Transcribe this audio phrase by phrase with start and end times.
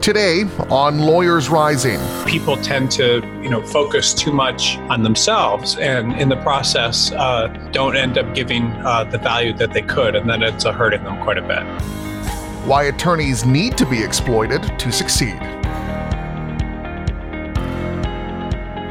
[0.00, 1.98] Today on Lawyers Rising.
[2.24, 7.48] People tend to, you know, focus too much on themselves, and in the process, uh,
[7.72, 11.02] don't end up giving uh, the value that they could, and then it's uh, hurting
[11.02, 11.64] them quite a bit.
[12.64, 15.36] Why attorneys need to be exploited to succeed.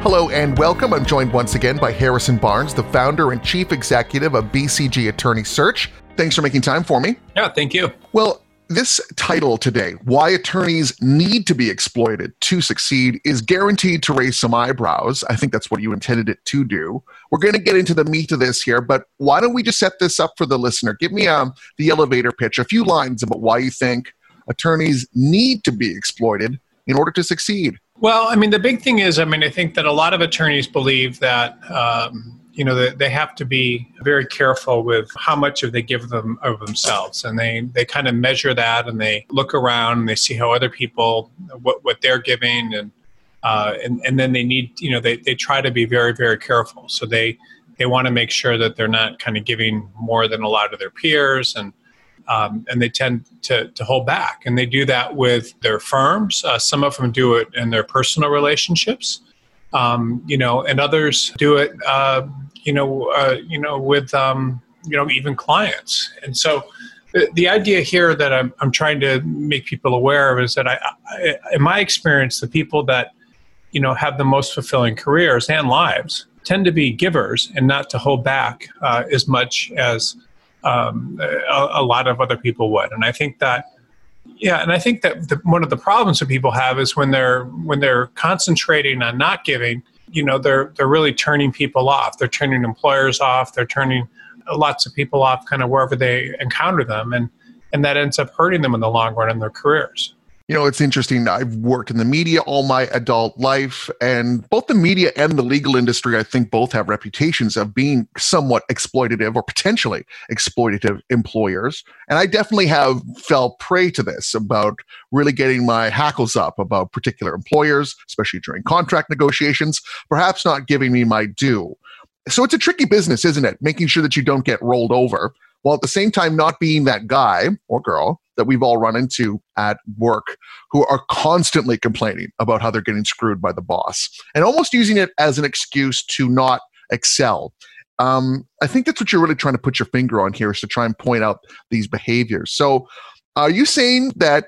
[0.01, 0.93] Hello and welcome.
[0.93, 5.45] I'm joined once again by Harrison Barnes, the founder and chief executive of BCG Attorney
[5.45, 5.89] Search.
[6.17, 7.15] Thanks for making time for me.
[7.35, 7.91] Yeah, thank you.
[8.11, 14.13] Well, this title today, Why Attorneys Need to Be Exploited to Succeed, is guaranteed to
[14.13, 15.23] raise some eyebrows.
[15.29, 17.03] I think that's what you intended it to do.
[17.31, 19.79] We're going to get into the meat of this here, but why don't we just
[19.79, 20.93] set this up for the listener?
[20.93, 24.13] Give me um, the elevator pitch, a few lines about why you think
[24.49, 27.77] attorneys need to be exploited in order to succeed.
[27.99, 30.21] Well, I mean, the big thing is, I mean, I think that a lot of
[30.21, 31.57] attorneys believe that.
[31.71, 35.83] Um, you know they, they have to be very careful with how much of they
[35.83, 37.23] give them of themselves.
[37.23, 40.51] And they they kind of measure that and they look around and they see how
[40.51, 41.31] other people
[41.61, 42.91] what what they're giving and
[43.43, 46.37] uh, and and then they need you know they, they try to be very very
[46.37, 46.89] careful.
[46.89, 47.37] So they
[47.77, 50.73] they want to make sure that they're not kind of giving more than a lot
[50.73, 51.73] of their peers and
[52.27, 54.41] um, and they tend to, to hold back.
[54.45, 56.43] And they do that with their firms.
[56.43, 59.21] Uh, some of them do it in their personal relationships.
[59.73, 62.25] Um, you know and others do it uh,
[62.67, 66.11] you know, uh, you know, with um, you know even clients.
[66.23, 66.65] And so,
[67.13, 70.67] the, the idea here that I'm I'm trying to make people aware of is that
[70.67, 70.77] I,
[71.09, 73.13] I, in my experience, the people that
[73.71, 77.89] you know have the most fulfilling careers and lives tend to be givers and not
[77.91, 80.17] to hold back uh, as much as
[80.63, 82.91] um, a, a, lot of other people would.
[82.91, 83.71] And I think that.
[84.39, 87.11] Yeah, and I think that the, one of the problems that people have is when
[87.11, 92.17] they're when they're concentrating on not giving, you know they're they're really turning people off.
[92.17, 93.53] They're turning employers off.
[93.53, 94.07] They're turning
[94.53, 97.13] lots of people off kind of wherever they encounter them.
[97.13, 97.29] And
[97.73, 100.15] and that ends up hurting them in the long run in their careers
[100.47, 101.27] you know, it's interesting.
[101.27, 105.41] I've worked in the media all my adult life, and both the media and the
[105.41, 111.83] legal industry, I think, both have reputations of being somewhat exploitative or potentially exploitative employers.
[112.09, 114.79] And I definitely have fell prey to this about
[115.11, 120.93] really getting my hackles up about particular employers, especially during contract negotiations, perhaps not giving
[120.93, 121.75] me my due.
[122.29, 123.57] So it's a tricky business, isn't it?
[123.61, 125.33] Making sure that you don't get rolled over
[125.67, 128.95] while at the same time not being that guy or girl that we've all run
[128.95, 130.37] into at work
[130.71, 134.95] who are constantly complaining about how they're getting screwed by the boss and almost using
[134.95, 137.53] it as an excuse to not excel.
[137.99, 140.61] Um, I think that's what you're really trying to put your finger on here is
[140.61, 141.39] to try and point out
[141.69, 142.53] these behaviors.
[142.53, 142.87] So,
[143.35, 144.45] are you saying that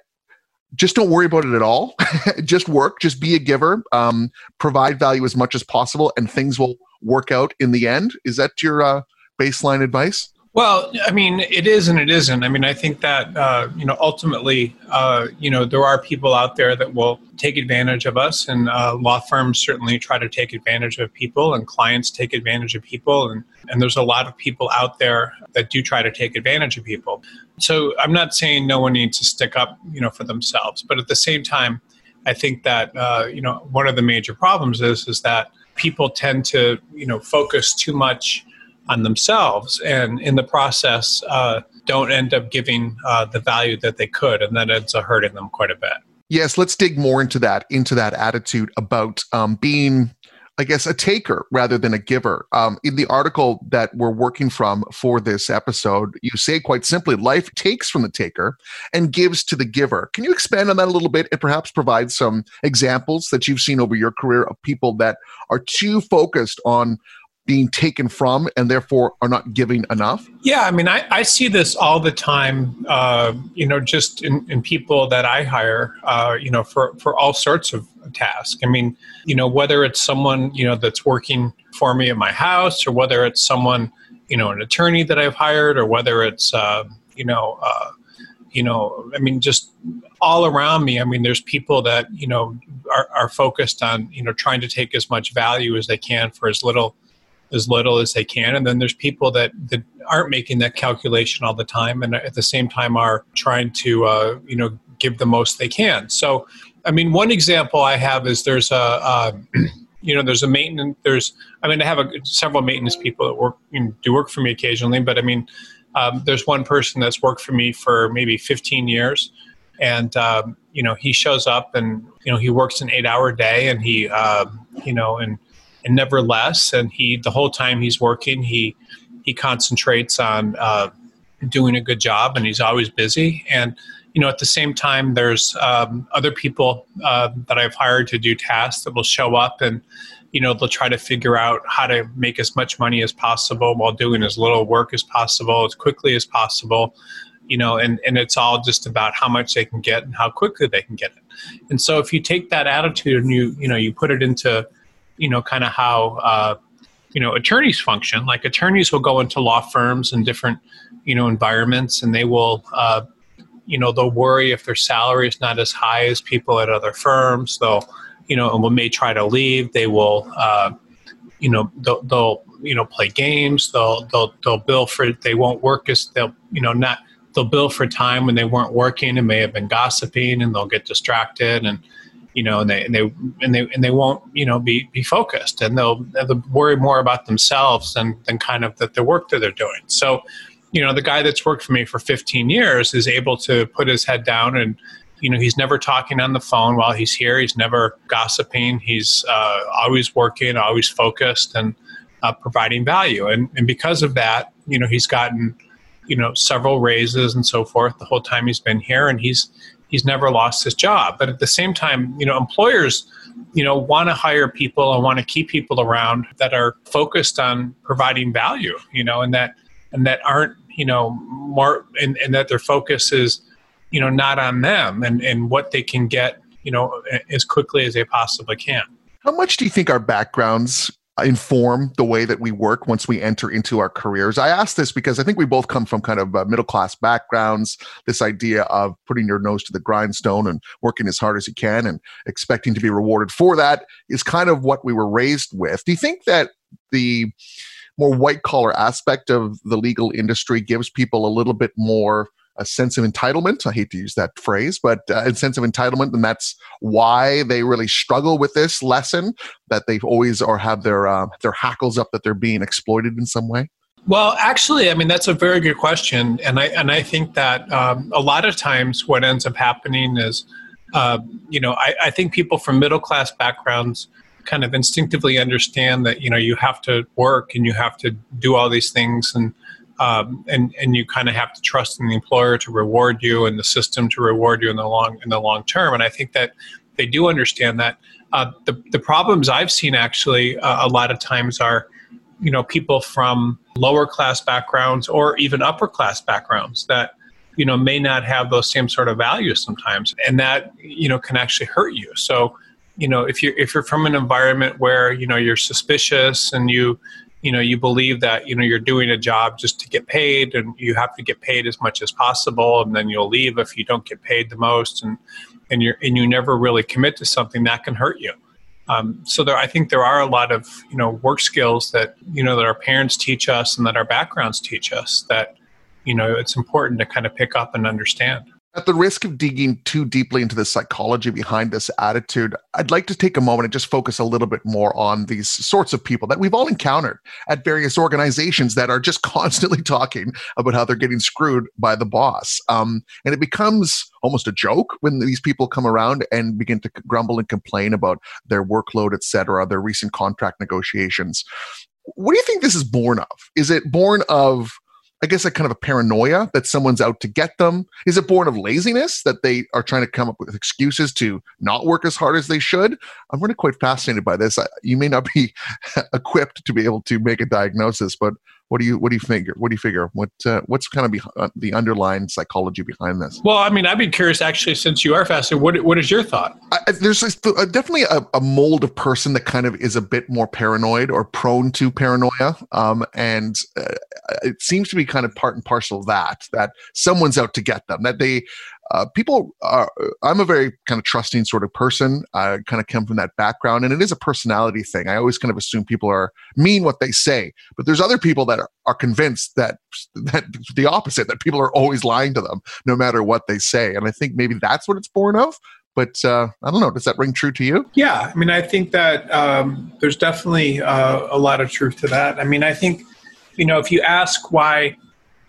[0.76, 1.96] just don't worry about it at all?
[2.46, 6.58] just work, just be a giver, um, provide value as much as possible, and things
[6.58, 8.14] will work out in the end?
[8.24, 9.02] Is that your uh,
[9.38, 10.32] baseline advice?
[10.60, 12.44] Well, I mean, it is and it isn't.
[12.44, 16.34] I mean, I think that uh, you know ultimately, uh, you know, there are people
[16.34, 20.28] out there that will take advantage of us, and uh, law firms certainly try to
[20.28, 24.28] take advantage of people, and clients take advantage of people, and and there's a lot
[24.28, 27.24] of people out there that do try to take advantage of people.
[27.60, 31.00] So I'm not saying no one needs to stick up, you know, for themselves, but
[31.00, 31.80] at the same time,
[32.26, 36.10] I think that uh, you know one of the major problems is is that people
[36.10, 38.46] tend to you know focus too much
[38.90, 43.98] on themselves and in the process uh, don't end up giving uh, the value that
[43.98, 45.94] they could and that ends up hurting them quite a bit
[46.28, 50.12] yes let's dig more into that into that attitude about um, being
[50.60, 52.46] I guess, a taker rather than a giver.
[52.52, 57.16] Um, in the article that we're working from for this episode, you say quite simply,
[57.16, 58.58] life takes from the taker
[58.94, 60.10] and gives to the giver.
[60.14, 63.62] Can you expand on that a little bit and perhaps provide some examples that you've
[63.62, 65.18] seen over your career of people that
[65.50, 66.98] are too focused on
[67.50, 70.30] being taken from and therefore are not giving enough?
[70.44, 74.46] Yeah, I mean, I, I see this all the time, uh, you know, just in,
[74.52, 78.60] in people that I hire, uh, you know, for, for all sorts of tasks.
[78.64, 78.96] I mean,
[79.26, 82.92] you know, whether it's someone, you know, that's working for me at my house or
[82.92, 83.92] whether it's someone,
[84.28, 86.84] you know, an attorney that I've hired or whether it's, uh,
[87.16, 87.94] you know, uh,
[88.52, 89.72] you know, I mean, just
[90.22, 91.02] all around me.
[91.02, 92.60] I mean, there's people that, you know,
[92.96, 96.30] are, are focused on, you know, trying to take as much value as they can
[96.30, 96.96] for as little
[97.52, 98.56] as little as they can.
[98.56, 102.34] And then there's people that, that aren't making that calculation all the time and at
[102.34, 106.10] the same time are trying to uh, you know give the most they can.
[106.10, 106.48] So
[106.86, 109.32] i mean one example i have is there's a uh,
[110.02, 113.34] you know there's a maintenance there's i mean i have a, several maintenance people that
[113.34, 115.48] work you know, do work for me occasionally but i mean
[115.96, 119.32] um, there's one person that's worked for me for maybe 15 years
[119.80, 123.32] and um, you know he shows up and you know he works an eight hour
[123.32, 124.46] day and he uh,
[124.86, 125.38] you know and
[125.86, 126.74] and never less.
[126.74, 128.76] And he, the whole time he's working, he
[129.24, 130.90] he concentrates on uh,
[131.50, 133.46] doing a good job, and he's always busy.
[133.50, 133.76] And
[134.14, 138.18] you know, at the same time, there's um, other people uh, that I've hired to
[138.18, 139.82] do tasks that will show up and,
[140.32, 143.76] you know, they'll try to figure out how to make as much money as possible
[143.76, 146.96] while doing as little work as possible, as quickly as possible,
[147.48, 150.30] you know, and, and it's all just about how much they can get and how
[150.30, 151.24] quickly they can get it.
[151.70, 154.68] And so if you take that attitude and you, you know, you put it into,
[155.20, 156.56] you know, kind of how, uh,
[157.14, 160.58] you know, attorneys function, like attorneys will go into law firms and different,
[161.04, 163.02] you know, environments and they will, uh,
[163.70, 166.92] you know they'll worry if their salary is not as high as people at other
[166.92, 167.60] firms.
[167.60, 167.88] They'll
[168.28, 169.72] you know and when they try to leave.
[169.74, 170.72] They will uh,
[171.38, 173.72] you know they'll, they'll you know play games.
[173.72, 176.98] They'll they'll they'll bill for they won't work as they'll you know not
[177.36, 180.66] they'll bill for time when they weren't working and may have been gossiping and they'll
[180.66, 181.78] get distracted and
[182.34, 185.04] you know and they and they and they, and they won't you know be be
[185.04, 189.30] focused and they'll, they'll worry more about themselves than than kind of that the work
[189.30, 189.82] that they're doing.
[189.88, 190.22] So
[190.72, 193.88] you know the guy that's worked for me for 15 years is able to put
[193.88, 194.76] his head down and
[195.22, 197.40] you know he's never talking on the phone while he's here.
[197.40, 198.80] He's never gossiping.
[198.80, 201.76] He's uh, always working always focused and
[202.22, 203.28] uh, providing value.
[203.28, 205.56] And, and because of that you know he's gotten
[206.08, 209.50] you know several raises and so forth the whole time he's been here and he's
[209.90, 211.18] he's never lost his job.
[211.20, 213.12] But at the same time you know employers
[213.54, 217.40] you know want to hire people and want to keep people around that are focused
[217.40, 219.56] on providing value you know and that
[219.92, 223.42] and that aren't you know more and, and that their focus is
[223.92, 227.86] you know not on them and and what they can get you know as quickly
[227.86, 228.84] as they possibly can.
[229.20, 230.92] How much do you think our backgrounds
[231.26, 234.38] inform the way that we work once we enter into our careers.
[234.38, 236.96] I ask this because I think we both come from kind of uh, middle class
[236.96, 237.78] backgrounds.
[238.06, 241.54] This idea of putting your nose to the grindstone and working as hard as you
[241.54, 245.52] can and expecting to be rewarded for that is kind of what we were raised
[245.54, 245.84] with.
[245.86, 246.52] Do you think that
[246.92, 247.32] the
[247.98, 252.66] more white collar aspect of the legal industry gives people a little bit more a
[252.66, 253.66] sense of entitlement.
[253.66, 257.44] I hate to use that phrase, but uh, a sense of entitlement, and that's why
[257.44, 259.34] they really struggle with this lesson
[259.70, 263.26] that they've always or have their uh, their hackles up that they're being exploited in
[263.26, 263.70] some way.
[264.08, 267.72] Well, actually, I mean that's a very good question, and I and I think that
[267.72, 270.46] um, a lot of times what ends up happening is,
[270.94, 274.08] uh, you know, I, I think people from middle class backgrounds
[274.46, 278.12] kind of instinctively understand that you know you have to work and you have to
[278.40, 279.54] do all these things and
[280.00, 283.46] um, and and you kind of have to trust in the employer to reward you
[283.46, 285.94] and the system to reward you in the long in the long term.
[285.94, 286.54] And I think that
[286.96, 287.98] they do understand that.
[288.32, 291.88] Uh, the the problems I've seen actually uh, a lot of times are
[292.40, 297.16] you know people from lower class backgrounds or even upper class backgrounds that
[297.56, 300.16] you know may not have those same sort of values sometimes.
[300.28, 302.12] And that you know can actually hurt you.
[302.16, 302.56] So
[302.98, 306.70] you know if you're if you're from an environment where you know you're suspicious and
[306.70, 307.00] you
[307.42, 310.54] you know you believe that you know you're doing a job just to get paid
[310.56, 313.78] and you have to get paid as much as possible and then you'll leave if
[313.78, 315.18] you don't get paid the most and
[315.72, 318.34] and you and you never really commit to something that can hurt you
[318.90, 322.16] um, so there, I think there are a lot of you know work skills that
[322.32, 325.56] you know that our parents teach us and that our backgrounds teach us that
[326.06, 328.52] you know it's important to kind of pick up and understand.
[328.76, 333.08] At the risk of digging too deeply into the psychology behind this attitude, I'd like
[333.08, 336.04] to take a moment and just focus a little bit more on these sorts of
[336.04, 340.86] people that we've all encountered at various organizations that are just constantly talking about how
[340.86, 342.60] they're getting screwed by the boss.
[342.70, 346.92] Um, and it becomes almost a joke when these people come around and begin to
[347.08, 351.44] grumble and complain about their workload, et cetera, their recent contract negotiations.
[352.16, 353.28] What do you think this is born of?
[353.56, 354.79] Is it born of
[355.22, 357.86] I guess a kind of a paranoia that someone's out to get them?
[358.06, 361.44] Is it born of laziness that they are trying to come up with excuses to
[361.60, 362.98] not work as hard as they should?
[363.32, 364.58] I'm really quite fascinated by this.
[364.82, 365.54] You may not be
[366.14, 368.34] equipped to be able to make a diagnosis, but
[368.70, 369.54] what do you what do you figure?
[369.58, 370.10] What do you figure?
[370.14, 373.42] What uh, what's kind of behind, uh, the underlying psychology behind this?
[373.44, 375.64] Well, I mean, I'd be curious actually, since you are fascinated.
[375.64, 376.58] What what is your thought?
[376.72, 380.30] I, there's a, definitely a, a, mold of person that kind of is a bit
[380.30, 383.96] more paranoid or prone to paranoia, um, and uh,
[384.44, 386.48] it seems to be kind of part and parcel of that.
[386.54, 388.04] That someone's out to get them.
[388.04, 388.46] That they
[388.92, 389.92] uh, people are
[390.24, 393.32] i'm a very kind of trusting sort of person i kind of come from that
[393.38, 396.84] background and it is a personality thing i always kind of assume people are mean
[396.84, 399.78] what they say but there's other people that are, are convinced that
[400.16, 400.44] that
[400.76, 404.08] the opposite that people are always lying to them no matter what they say and
[404.08, 405.56] i think maybe that's what it's born of
[405.96, 406.92] but uh, I don't know.
[406.92, 407.90] Does that ring true to you?
[407.94, 412.08] Yeah, I mean, I think that um, there's definitely uh, a lot of truth to
[412.08, 412.40] that.
[412.40, 413.02] I mean, I think,
[413.56, 414.96] you know, if you ask why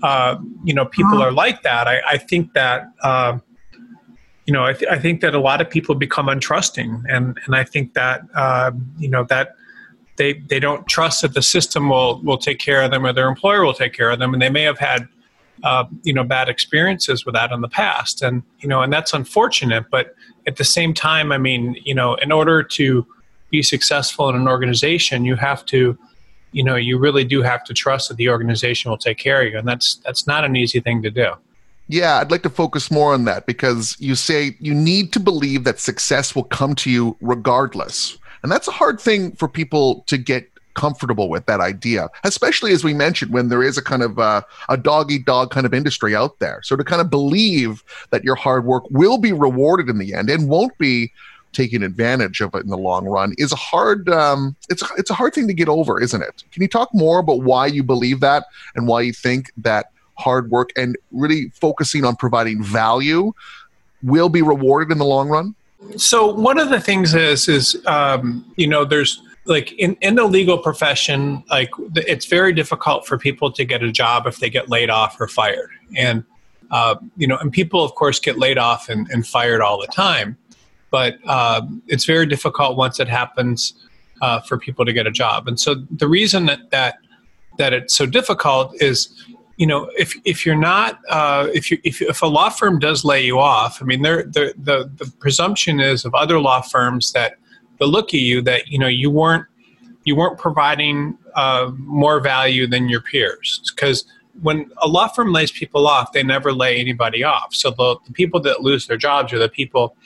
[0.02, 1.86] uh, you know people are like that.
[1.86, 3.38] I, I think that uh,
[4.46, 7.56] you know I, th- I, think that a lot of people become untrusting, and and
[7.56, 9.56] I think that uh, you know that
[10.16, 13.28] they they don't trust that the system will will take care of them or their
[13.28, 15.08] employer will take care of them, and they may have had
[15.62, 18.22] uh, you know bad experiences with that in the past.
[18.22, 19.84] And you know and that's unfortunate.
[19.90, 20.14] But
[20.46, 23.06] at the same time i mean you know in order to
[23.50, 25.98] be successful in an organization you have to
[26.52, 29.52] you know you really do have to trust that the organization will take care of
[29.52, 31.32] you and that's that's not an easy thing to do
[31.88, 35.64] yeah i'd like to focus more on that because you say you need to believe
[35.64, 40.16] that success will come to you regardless and that's a hard thing for people to
[40.16, 44.18] get comfortable with that idea, especially as we mentioned, when there is a kind of
[44.18, 46.60] uh, a dog eat dog kind of industry out there.
[46.62, 50.30] So to kind of believe that your hard work will be rewarded in the end
[50.30, 51.12] and won't be
[51.52, 55.14] taken advantage of it in the long run is a hard um, it's it's a
[55.14, 56.44] hard thing to get over, isn't it?
[56.52, 60.50] Can you talk more about why you believe that and why you think that hard
[60.50, 63.32] work and really focusing on providing value
[64.02, 65.54] will be rewarded in the long run?
[65.96, 70.24] So one of the things is is um, you know there's like in, in the
[70.24, 74.68] legal profession like it's very difficult for people to get a job if they get
[74.68, 76.22] laid off or fired and
[76.70, 79.86] uh, you know and people of course get laid off and, and fired all the
[79.86, 80.36] time
[80.90, 83.74] but uh, it's very difficult once it happens
[84.22, 85.48] uh, for people to get a job.
[85.48, 86.98] And so the reason that that,
[87.58, 89.24] that it's so difficult is
[89.56, 93.04] you know if if you're not uh, if you if, if a law firm does
[93.04, 97.34] lay you off i mean they're, the the presumption is of other law firms that
[97.78, 99.44] the look at you that you know you weren't
[100.04, 103.72] you weren't providing uh, more value than your peers.
[103.74, 104.04] Because
[104.42, 107.54] when a law firm lays people off they never lay anybody off.
[107.54, 109.96] So the, the people that lose their jobs are the people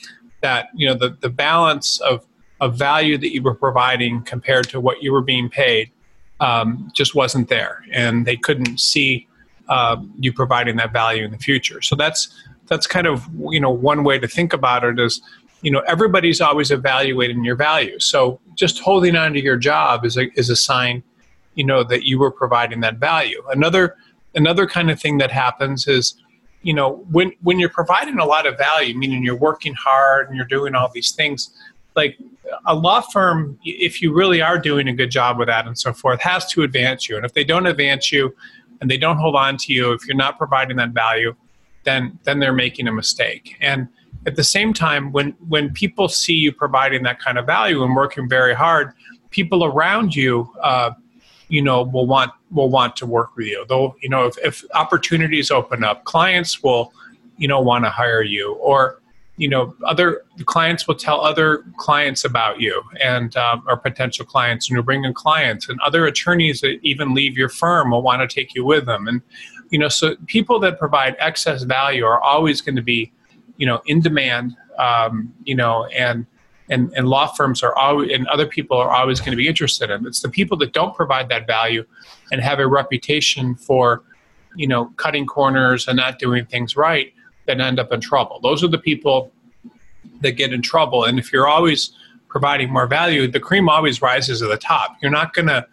[0.45, 2.27] that you know the, the balance of,
[2.61, 5.91] of value that you were providing compared to what you were being paid
[6.41, 7.83] um, just wasn't there.
[7.93, 9.27] And they couldn't see
[9.69, 11.81] uh, you providing that value in the future.
[11.81, 12.29] So that's
[12.67, 15.23] that's kind of you know one way to think about it is
[15.63, 17.99] you know everybody's always evaluating your value.
[17.99, 21.03] So just holding on to your job is a, is a sign
[21.55, 23.43] you know that you were providing that value.
[23.51, 23.97] Another
[24.35, 26.17] another kind of thing that happens is
[26.65, 30.37] you know when when you're providing a lot of value meaning you're working hard and
[30.37, 31.51] you're doing all these things
[31.95, 32.19] like
[32.67, 35.93] a law firm if you really are doing a good job with that and so
[35.93, 37.17] forth has to advance you.
[37.17, 38.35] And if they don't advance you
[38.81, 41.35] and they don't hold on to you if you're not providing that value
[41.85, 43.57] then then they're making a mistake.
[43.61, 43.89] And
[44.27, 47.95] at the same time, when when people see you providing that kind of value and
[47.95, 48.93] working very hard,
[49.31, 50.93] people around you, uh,
[51.55, 53.65] you know, will want will want to work with you.
[53.69, 56.93] Though, you know, if, if opportunities open up, clients will,
[57.37, 59.01] you know, want to hire you, or
[59.37, 64.69] you know, other clients will tell other clients about you and um, or potential clients,
[64.69, 68.29] and you bring in clients, and other attorneys that even leave your firm will want
[68.29, 69.23] to take you with them, and
[69.71, 73.13] you know, so people that provide excess value are always going to be
[73.59, 76.27] you know in demand um, you know and
[76.71, 79.91] and and law firms are always and other people are always going to be interested
[79.91, 80.07] in.
[80.07, 81.85] It's the people that don't provide that value
[82.33, 84.03] and have a reputation for
[84.57, 87.13] you know cutting corners and not doing things right
[87.47, 88.41] that end up in trouble.
[88.43, 89.31] Those are the people
[90.21, 91.93] that get in trouble and if you're always
[92.29, 94.97] providing more value the cream always rises to the top.
[95.03, 95.67] You're not going to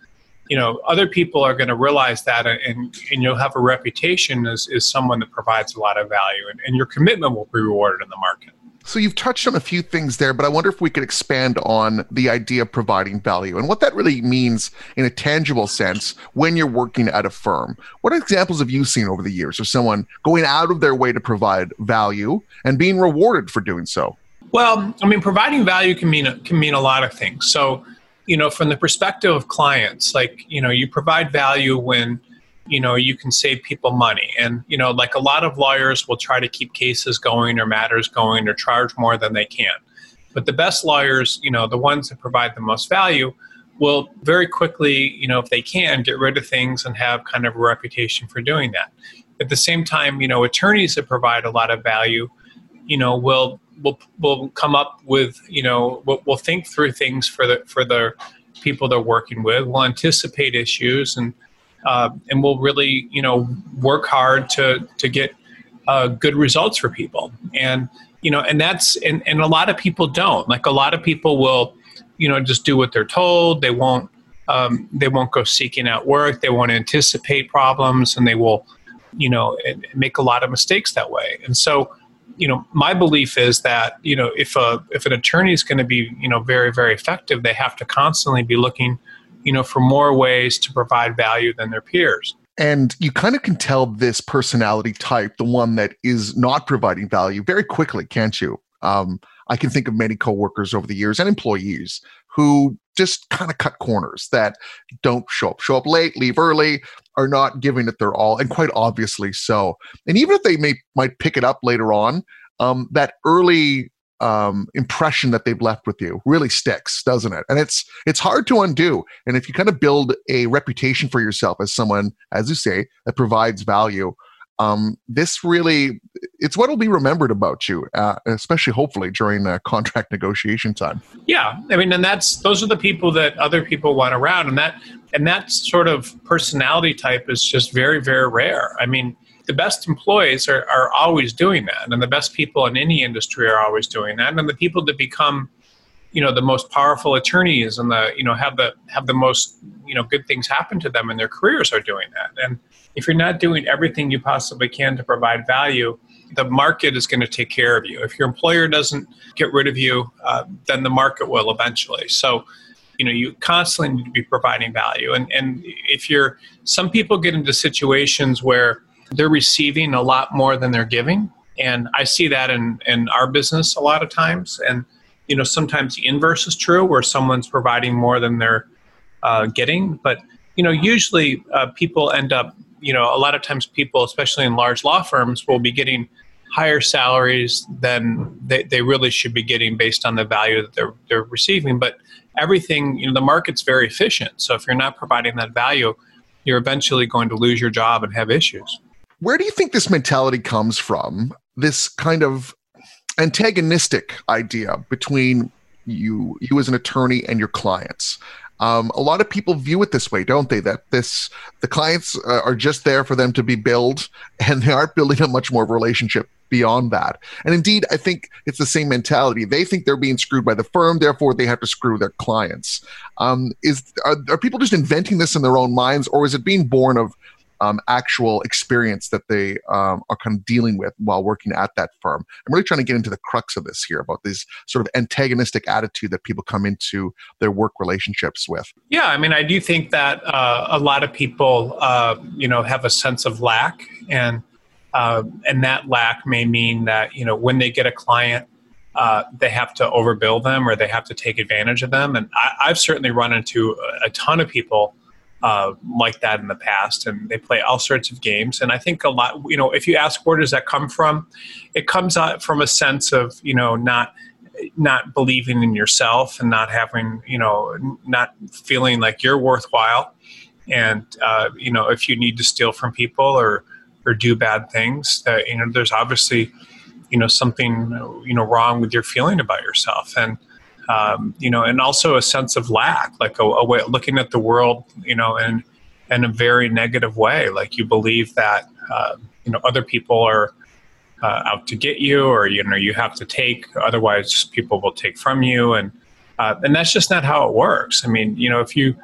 [0.49, 3.59] you know other people are going to realize that uh, and, and you'll have a
[3.59, 7.47] reputation as, as someone that provides a lot of value and, and your commitment will
[7.53, 10.49] be rewarded in the market so you've touched on a few things there, but I
[10.49, 14.21] wonder if we could expand on the idea of providing value and what that really
[14.21, 17.77] means in a tangible sense when you're working at a firm.
[18.01, 21.11] What examples have you seen over the years of someone going out of their way
[21.11, 24.17] to provide value and being rewarded for doing so?
[24.51, 27.49] Well, I mean, providing value can mean can mean a lot of things.
[27.49, 27.85] So
[28.25, 32.19] you know from the perspective of clients like you know you provide value when
[32.71, 36.07] you know you can save people money and you know like a lot of lawyers
[36.07, 39.75] will try to keep cases going or matters going or charge more than they can
[40.33, 43.31] but the best lawyers you know the ones that provide the most value
[43.79, 47.45] will very quickly you know if they can get rid of things and have kind
[47.45, 48.91] of a reputation for doing that
[49.39, 52.27] at the same time you know attorneys that provide a lot of value
[52.85, 57.27] you know will will will come up with you know we'll, we'll think through things
[57.27, 58.13] for the for the
[58.61, 59.65] people they're working with.
[59.65, 61.33] We'll anticipate issues and
[61.85, 63.47] uh, and we'll really you know
[63.79, 65.33] work hard to to get
[65.87, 67.31] uh, good results for people.
[67.53, 67.89] And
[68.21, 70.47] you know and that's and, and a lot of people don't.
[70.47, 71.75] Like a lot of people will
[72.17, 73.61] you know just do what they're told.
[73.61, 74.09] They won't
[74.47, 76.41] um, they won't go seeking out work.
[76.41, 78.65] They won't anticipate problems, and they will
[79.17, 79.57] you know
[79.95, 81.39] make a lot of mistakes that way.
[81.45, 81.91] And so
[82.37, 85.77] you know, my belief is that you know if a if an attorney is going
[85.77, 88.99] to be you know very very effective, they have to constantly be looking,
[89.43, 92.35] you know, for more ways to provide value than their peers.
[92.57, 97.09] And you kind of can tell this personality type, the one that is not providing
[97.09, 98.61] value, very quickly, can't you?
[98.81, 103.51] Um, I can think of many coworkers over the years and employees who just kind
[103.51, 104.55] of cut corners that
[105.01, 106.81] don't show up, show up late, leave early,
[107.17, 109.77] are not giving it their all, and quite obviously so.
[110.07, 112.23] And even if they may might pick it up later on,
[112.59, 117.43] um, that early um, impression that they've left with you really sticks, doesn't it?
[117.49, 119.03] And it's it's hard to undo.
[119.25, 122.87] And if you kind of build a reputation for yourself as someone, as you say,
[123.05, 124.13] that provides value,
[124.59, 125.99] um, this really
[126.39, 131.01] it's what will be remembered about you, uh, especially hopefully during the contract negotiation time.
[131.25, 134.57] Yeah, I mean, and that's those are the people that other people want around, and
[134.57, 134.79] that
[135.13, 138.75] and that sort of personality type is just very very rare.
[138.79, 139.17] I mean
[139.47, 143.47] the best employees are, are always doing that and the best people in any industry
[143.47, 145.49] are always doing that and the people that become
[146.11, 149.57] you know the most powerful attorneys and the you know have the have the most
[149.85, 152.31] you know good things happen to them in their careers are doing that.
[152.43, 152.59] And
[152.95, 155.97] if you're not doing everything you possibly can to provide value
[156.35, 158.01] the market is going to take care of you.
[158.01, 159.05] If your employer doesn't
[159.35, 162.07] get rid of you uh, then the market will eventually.
[162.09, 162.43] So
[162.99, 165.13] you know you constantly need to be providing value.
[165.13, 170.57] And and if you're some people get into situations where they're receiving a lot more
[170.57, 171.31] than they're giving.
[171.59, 174.59] And I see that in, in our business a lot of times.
[174.67, 174.85] And,
[175.27, 178.67] you know, sometimes the inverse is true where someone's providing more than they're
[179.21, 179.99] uh, getting.
[180.01, 180.19] But,
[180.55, 184.45] you know, usually uh, people end up, you know, a lot of times people, especially
[184.45, 186.07] in large law firms, will be getting
[186.53, 190.93] higher salaries than they, they really should be getting based on the value that they're,
[191.07, 191.79] they're receiving.
[191.79, 191.97] But
[192.37, 194.31] everything, you know, the market's very efficient.
[194.37, 195.93] So if you're not providing that value,
[196.43, 198.79] you're eventually going to lose your job and have issues.
[199.21, 201.31] Where do you think this mentality comes from?
[201.55, 202.55] This kind of
[203.19, 205.51] antagonistic idea between
[205.85, 208.17] you, you as an attorney, and your clients.
[208.59, 210.59] Um, a lot of people view it this way, don't they?
[210.59, 211.29] That this
[211.61, 214.09] the clients uh, are just there for them to be billed,
[214.39, 217.17] and they aren't building a much more relationship beyond that.
[217.45, 219.45] And indeed, I think it's the same mentality.
[219.45, 222.85] They think they're being screwed by the firm, therefore they have to screw their clients.
[223.19, 226.43] Um, is are, are people just inventing this in their own minds, or is it
[226.43, 227.13] being born of
[227.61, 231.91] um, actual experience that they um, are kind of dealing with while working at that
[232.01, 232.25] firm.
[232.47, 234.89] I'm really trying to get into the crux of this here about this sort of
[234.95, 238.65] antagonistic attitude that people come into their work relationships with.
[238.89, 242.63] Yeah, I mean, I do think that uh, a lot of people, uh, you know,
[242.63, 244.41] have a sense of lack, and
[244.93, 248.47] uh, and that lack may mean that you know when they get a client.
[248.93, 252.13] Uh, they have to overbill them or they have to take advantage of them.
[252.13, 253.73] And I, I've certainly run into
[254.05, 254.93] a ton of people
[255.43, 258.61] uh, like that in the past, and they play all sorts of games.
[258.61, 261.27] And I think a lot, you know, if you ask where does that come from,
[261.73, 264.13] it comes out from a sense of you know not
[264.77, 270.13] not believing in yourself and not having you know not feeling like you're worthwhile.
[270.69, 273.63] And uh, you know, if you need to steal from people or
[274.05, 276.51] or do bad things, that you know, there's obviously
[277.09, 277.91] you know something
[278.25, 280.37] you know wrong with your feeling about yourself and
[280.89, 284.31] um, you know, and also a sense of lack, like a, a, way looking at
[284.31, 285.63] the world, you know, in
[286.09, 287.49] in a very negative way.
[287.49, 289.15] Like you believe that uh,
[289.45, 290.53] you know other people are
[291.21, 294.91] uh, out to get you, or you know you have to take, otherwise people will
[294.91, 295.91] take from you, and
[296.39, 298.05] uh, and that's just not how it works.
[298.05, 298.95] I mean, you know, if you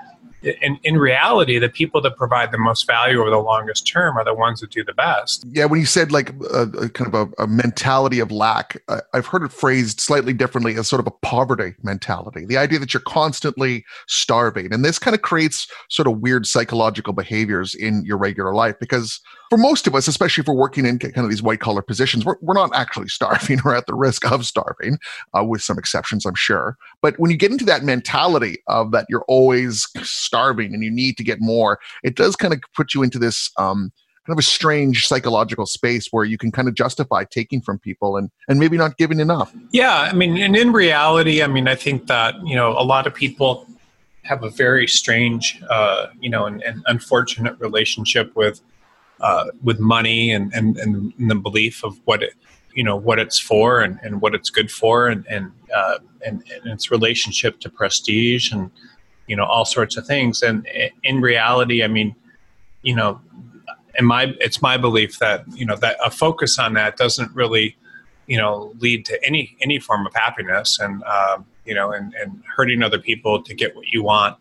[0.44, 4.24] in, in reality, the people that provide the most value over the longest term are
[4.24, 5.46] the ones that do the best.
[5.52, 9.02] Yeah, when you said like a, a kind of a, a, mentality of lack, I,
[9.14, 12.46] I've heard it phrased slightly differently as sort of a poverty mentality.
[12.46, 17.14] The idea that you're constantly starving, and this kind of creates sort of weird psychological
[17.14, 21.00] behaviors in your regular life because for most of us, especially if we're working in
[21.00, 24.30] kind of these white collar positions, we're, we're not actually starving or at the risk
[24.30, 24.98] of starving,
[25.38, 26.78] uh, with some exceptions, I'm sure.
[27.02, 31.18] But when you get into that mentality of that you're always starving and you need
[31.18, 33.92] to get more, it does kind of put you into this um,
[34.26, 38.18] kind of a strange psychological space where you can kind of justify taking from people
[38.18, 39.54] and, and maybe not giving enough.
[39.72, 39.96] Yeah.
[39.96, 43.14] I mean, and in reality, I mean, I think that, you know, a lot of
[43.14, 43.66] people
[44.24, 48.60] have a very strange, uh, you know, and, and unfortunate relationship with
[49.20, 52.34] uh, with money and, and, and the belief of what it,
[52.74, 56.44] you know what it's for and, and what it's good for and and, uh, and
[56.54, 58.70] and its relationship to prestige and
[59.26, 60.44] you know all sorts of things.
[60.44, 60.68] And
[61.04, 62.16] in reality i mean
[62.84, 63.20] you know
[64.02, 67.76] my it's my belief that you know that a focus on that doesn't really
[68.28, 72.44] you know lead to any any form of happiness and um, you know and, and
[72.56, 74.38] hurting other people to get what you want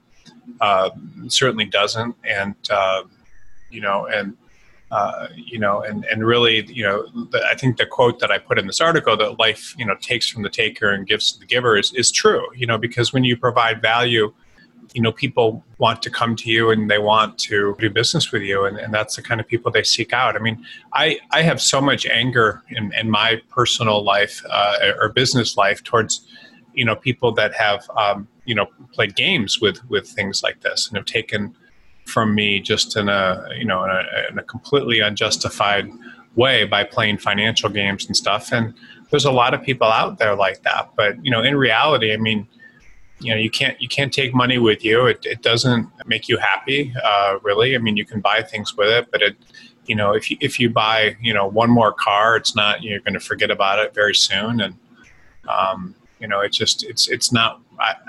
[0.61, 0.91] uh,
[1.29, 2.15] certainly doesn't.
[2.25, 3.05] And uh,
[3.71, 4.37] you know and
[4.97, 8.39] uh, you know, and, and really, you know, the, I think the quote that I
[8.39, 11.39] put in this article that life, you know, takes from the taker and gives to
[11.39, 14.33] the giver is, is true, you know, because when you provide value,
[14.95, 18.43] you know, people want to come to you and they want to do business with
[18.43, 18.65] you.
[18.65, 20.35] And, and that's the kind of people they seek out.
[20.35, 25.11] I mean, I, I have so much anger in, in my personal life uh, or
[25.11, 26.27] business life towards,
[26.73, 30.89] you know, people that have, um, you know played games with with things like this
[30.89, 31.55] and have taken
[32.07, 35.91] from me just in a you know in a, in a completely unjustified
[36.37, 38.53] way by playing financial games and stuff.
[38.53, 38.75] And
[39.11, 40.91] there's a lot of people out there like that.
[40.97, 42.47] But you know in reality i mean
[43.19, 45.07] you know you can't you can't take money with you.
[45.07, 47.75] It, it doesn't make you happy uh, really.
[47.75, 49.37] I mean you can buy things with it but it
[49.87, 53.01] you know if you if you buy you know one more car it's not you're
[53.01, 54.61] going to forget about it very soon.
[54.61, 54.75] And
[55.49, 57.61] um, you know it's just it's it's not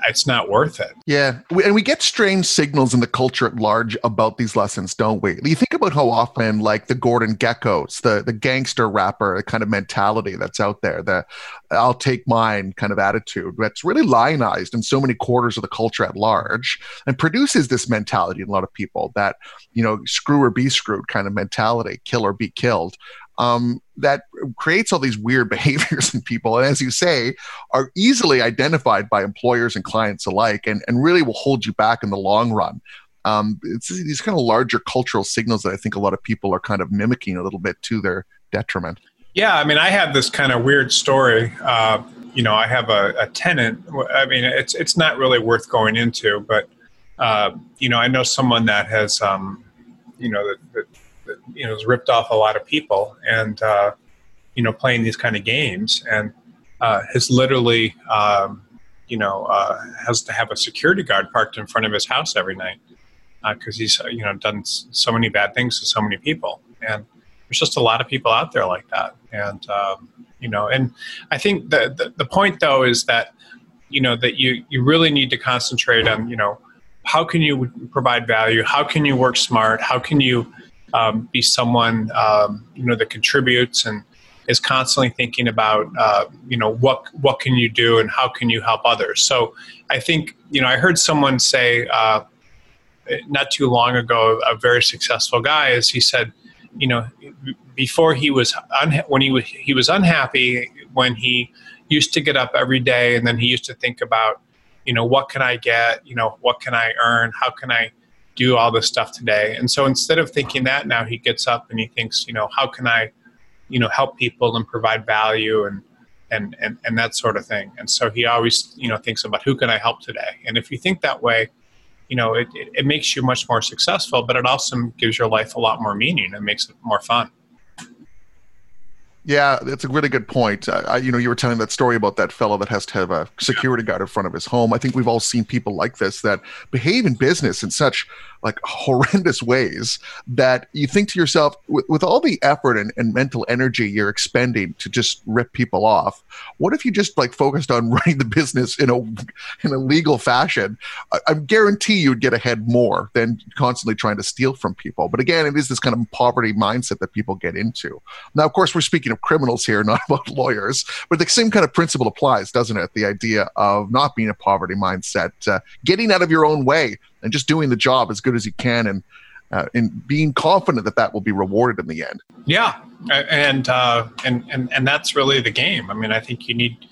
[0.08, 0.94] it's not worth it.
[1.06, 5.22] Yeah, and we get strange signals in the culture at large about these lessons, don't
[5.22, 5.40] we?
[5.44, 9.70] You think about how often, like the Gordon Gekkos, the the gangster rapper kind of
[9.70, 11.26] mentality that's out there, the
[11.72, 15.68] "I'll take mine" kind of attitude, that's really lionized in so many quarters of the
[15.68, 19.38] culture at large, and produces this mentality in a lot of people that
[19.74, 22.96] you know screw or be screwed kind of mentality, kill or be killed
[23.38, 24.24] um, that
[24.58, 26.58] creates all these weird behaviors in people.
[26.58, 27.36] And as you say,
[27.72, 32.04] are easily identified by employers and clients alike and, and really will hold you back
[32.04, 32.82] in the long run.
[33.26, 36.54] Um, it's these kind of larger cultural signals that I think a lot of people
[36.54, 39.00] are kind of mimicking a little bit to their detriment.
[39.34, 41.52] Yeah, I mean, I have this kind of weird story.
[41.62, 42.02] Uh,
[42.34, 43.84] you know, I have a, a, tenant.
[44.14, 46.70] I mean, it's it's not really worth going into, but
[47.20, 49.64] uh, you know, I know someone that has, um,
[50.18, 50.58] you know, that,
[51.28, 53.92] that you know has ripped off a lot of people and uh,
[54.58, 56.34] you know playing these kind of games and
[56.82, 58.64] uh, has literally um,
[59.08, 62.36] you know uh, has to have a security guard parked in front of his house
[62.36, 62.80] every night
[63.54, 66.60] because uh, he's you know done so many bad things to so many people.
[66.82, 67.06] And
[67.48, 69.16] there's just a lot of people out there like that.
[69.32, 70.92] And um, you know and
[71.32, 73.34] I think the, the the point though is that
[73.90, 76.60] you know that you you really need to concentrate on you know
[77.04, 78.64] how can you provide value?
[78.64, 79.82] How can you work smart?
[79.82, 80.52] How can you
[80.94, 84.04] um, be someone um, you know that contributes and
[84.48, 88.50] is constantly thinking about uh, you know what what can you do and how can
[88.50, 89.24] you help others.
[89.24, 89.54] So
[89.90, 92.24] I think you know I heard someone say uh,
[93.28, 96.32] not too long ago a very successful guy is he said
[96.78, 97.08] you know
[97.76, 101.52] before he was unha- when he was he was unhappy when he
[101.90, 104.42] used to get up every day and then he used to think about
[104.86, 107.92] you know what can I get you know what can I earn how can I
[108.38, 109.56] do all this stuff today.
[109.58, 112.48] And so instead of thinking that now he gets up and he thinks, you know,
[112.56, 113.12] how can I,
[113.70, 115.82] you know, help people and provide value and
[116.30, 117.72] and and, and that sort of thing.
[117.78, 120.42] And so he always, you know, thinks about who can I help today.
[120.46, 121.50] And if you think that way,
[122.10, 125.28] you know, it, it, it makes you much more successful, but it also gives your
[125.28, 127.32] life a lot more meaning and makes it more fun.
[129.28, 130.70] Yeah, that's a really good point.
[130.70, 132.94] Uh, I, you know, you were telling that story about that fellow that has to
[132.94, 134.72] have a security guard in front of his home.
[134.72, 136.40] I think we've all seen people like this that
[136.72, 138.08] behave in business in such
[138.42, 143.14] like horrendous ways that you think to yourself, with, with all the effort and, and
[143.14, 146.24] mental energy you're expending to just rip people off,
[146.58, 150.18] what if you just like focused on running the business in a in a legal
[150.18, 150.78] fashion?
[151.12, 155.10] I, I guarantee you'd get ahead more than constantly trying to steal from people.
[155.10, 158.02] But again, it is this kind of poverty mindset that people get into.
[158.34, 161.64] Now, of course, we're speaking of criminals here, not about lawyers, but the same kind
[161.64, 162.92] of principle applies, doesn't it?
[162.94, 166.98] The idea of not being a poverty mindset, uh, getting out of your own way
[167.22, 169.04] and just doing the job as good as you can and
[169.52, 172.22] uh, and being confident that that will be rewarded in the end.
[172.46, 175.90] Yeah, and uh, and and and that's really the game.
[175.90, 176.86] I mean, I think you need,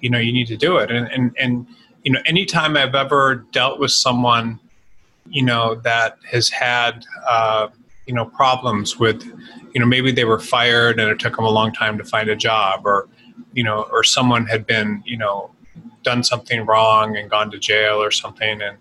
[0.00, 0.90] you know, you need to do it.
[0.90, 1.66] And and and
[2.02, 4.58] you know, anytime I've ever dealt with someone,
[5.28, 7.68] you know, that has had uh,
[8.10, 9.24] you know problems with,
[9.72, 12.28] you know, maybe they were fired and it took them a long time to find
[12.28, 13.08] a job, or
[13.52, 15.50] you know, or someone had been, you know,
[16.02, 18.76] done something wrong and gone to jail or something, and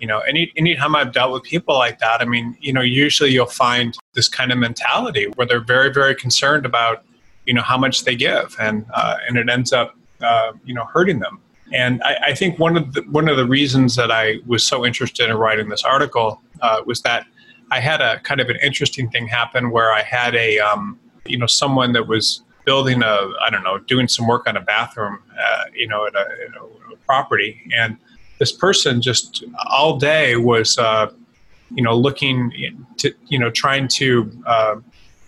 [0.00, 3.30] you know any anytime i've dealt with people like that i mean you know usually
[3.30, 7.04] you'll find this kind of mentality where they're very very concerned about
[7.44, 10.84] you know how much they give and uh, and it ends up uh, you know
[10.84, 11.40] hurting them.
[11.72, 14.84] And I, I, think one of the one of the reasons that I was so
[14.84, 17.26] interested in writing this article uh, was that
[17.70, 21.38] I had a kind of an interesting thing happen where I had a um, you
[21.38, 25.18] know someone that was building a I don't know doing some work on a bathroom
[25.38, 26.56] uh, you know at a, at
[26.92, 27.60] a property.
[27.74, 27.96] And
[28.38, 31.10] this person just all day was uh,
[31.70, 32.52] you know looking
[32.98, 34.76] to you know trying to uh,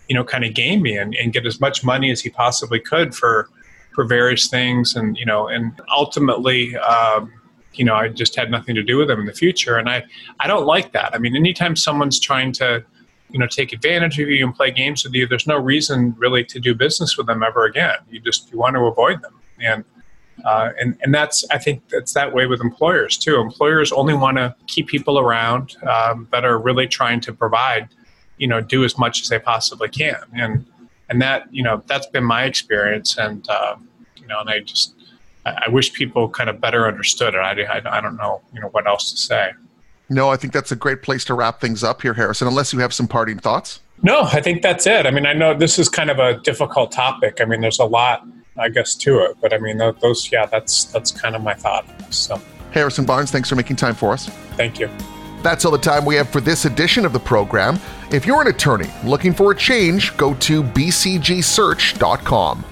[0.08, 2.80] you know kind of game me and, and get as much money as he possibly
[2.80, 3.48] could for
[3.94, 4.96] for various things.
[4.96, 7.32] And you know and ultimately um,
[7.74, 10.04] you know I just had nothing to do with them in the future and I
[10.40, 12.84] I don't like that I mean anytime someone's trying to
[13.30, 16.44] you know take advantage of you and play games with you there's no reason really
[16.44, 19.84] to do business with them ever again you just you want to avoid them and
[20.44, 23.40] uh, and and that's I think that's that way with employers too.
[23.40, 27.88] Employers only want to keep people around um, that are really trying to provide,
[28.38, 30.20] you know, do as much as they possibly can.
[30.34, 30.66] And
[31.08, 33.18] and that you know that's been my experience.
[33.18, 33.76] And uh,
[34.16, 34.94] you know, and I just
[35.44, 37.38] I, I wish people kind of better understood it.
[37.38, 39.52] I, I, I don't know, you know, what else to say.
[40.08, 42.78] No, I think that's a great place to wrap things up here, Harrison, unless you
[42.80, 43.80] have some parting thoughts.
[44.02, 45.06] No, I think that's it.
[45.06, 47.38] I mean, I know this is kind of a difficult topic.
[47.40, 48.26] I mean, there's a lot,
[48.58, 49.36] I guess, to it.
[49.40, 51.86] But I mean, those, yeah, that's that's kind of my thought.
[52.12, 52.40] So,
[52.72, 54.28] Harrison Barnes, thanks for making time for us.
[54.56, 54.90] Thank you.
[55.42, 57.78] That's all the time we have for this edition of the program.
[58.10, 62.64] If you're an attorney looking for a change, go to bcgsearch.com.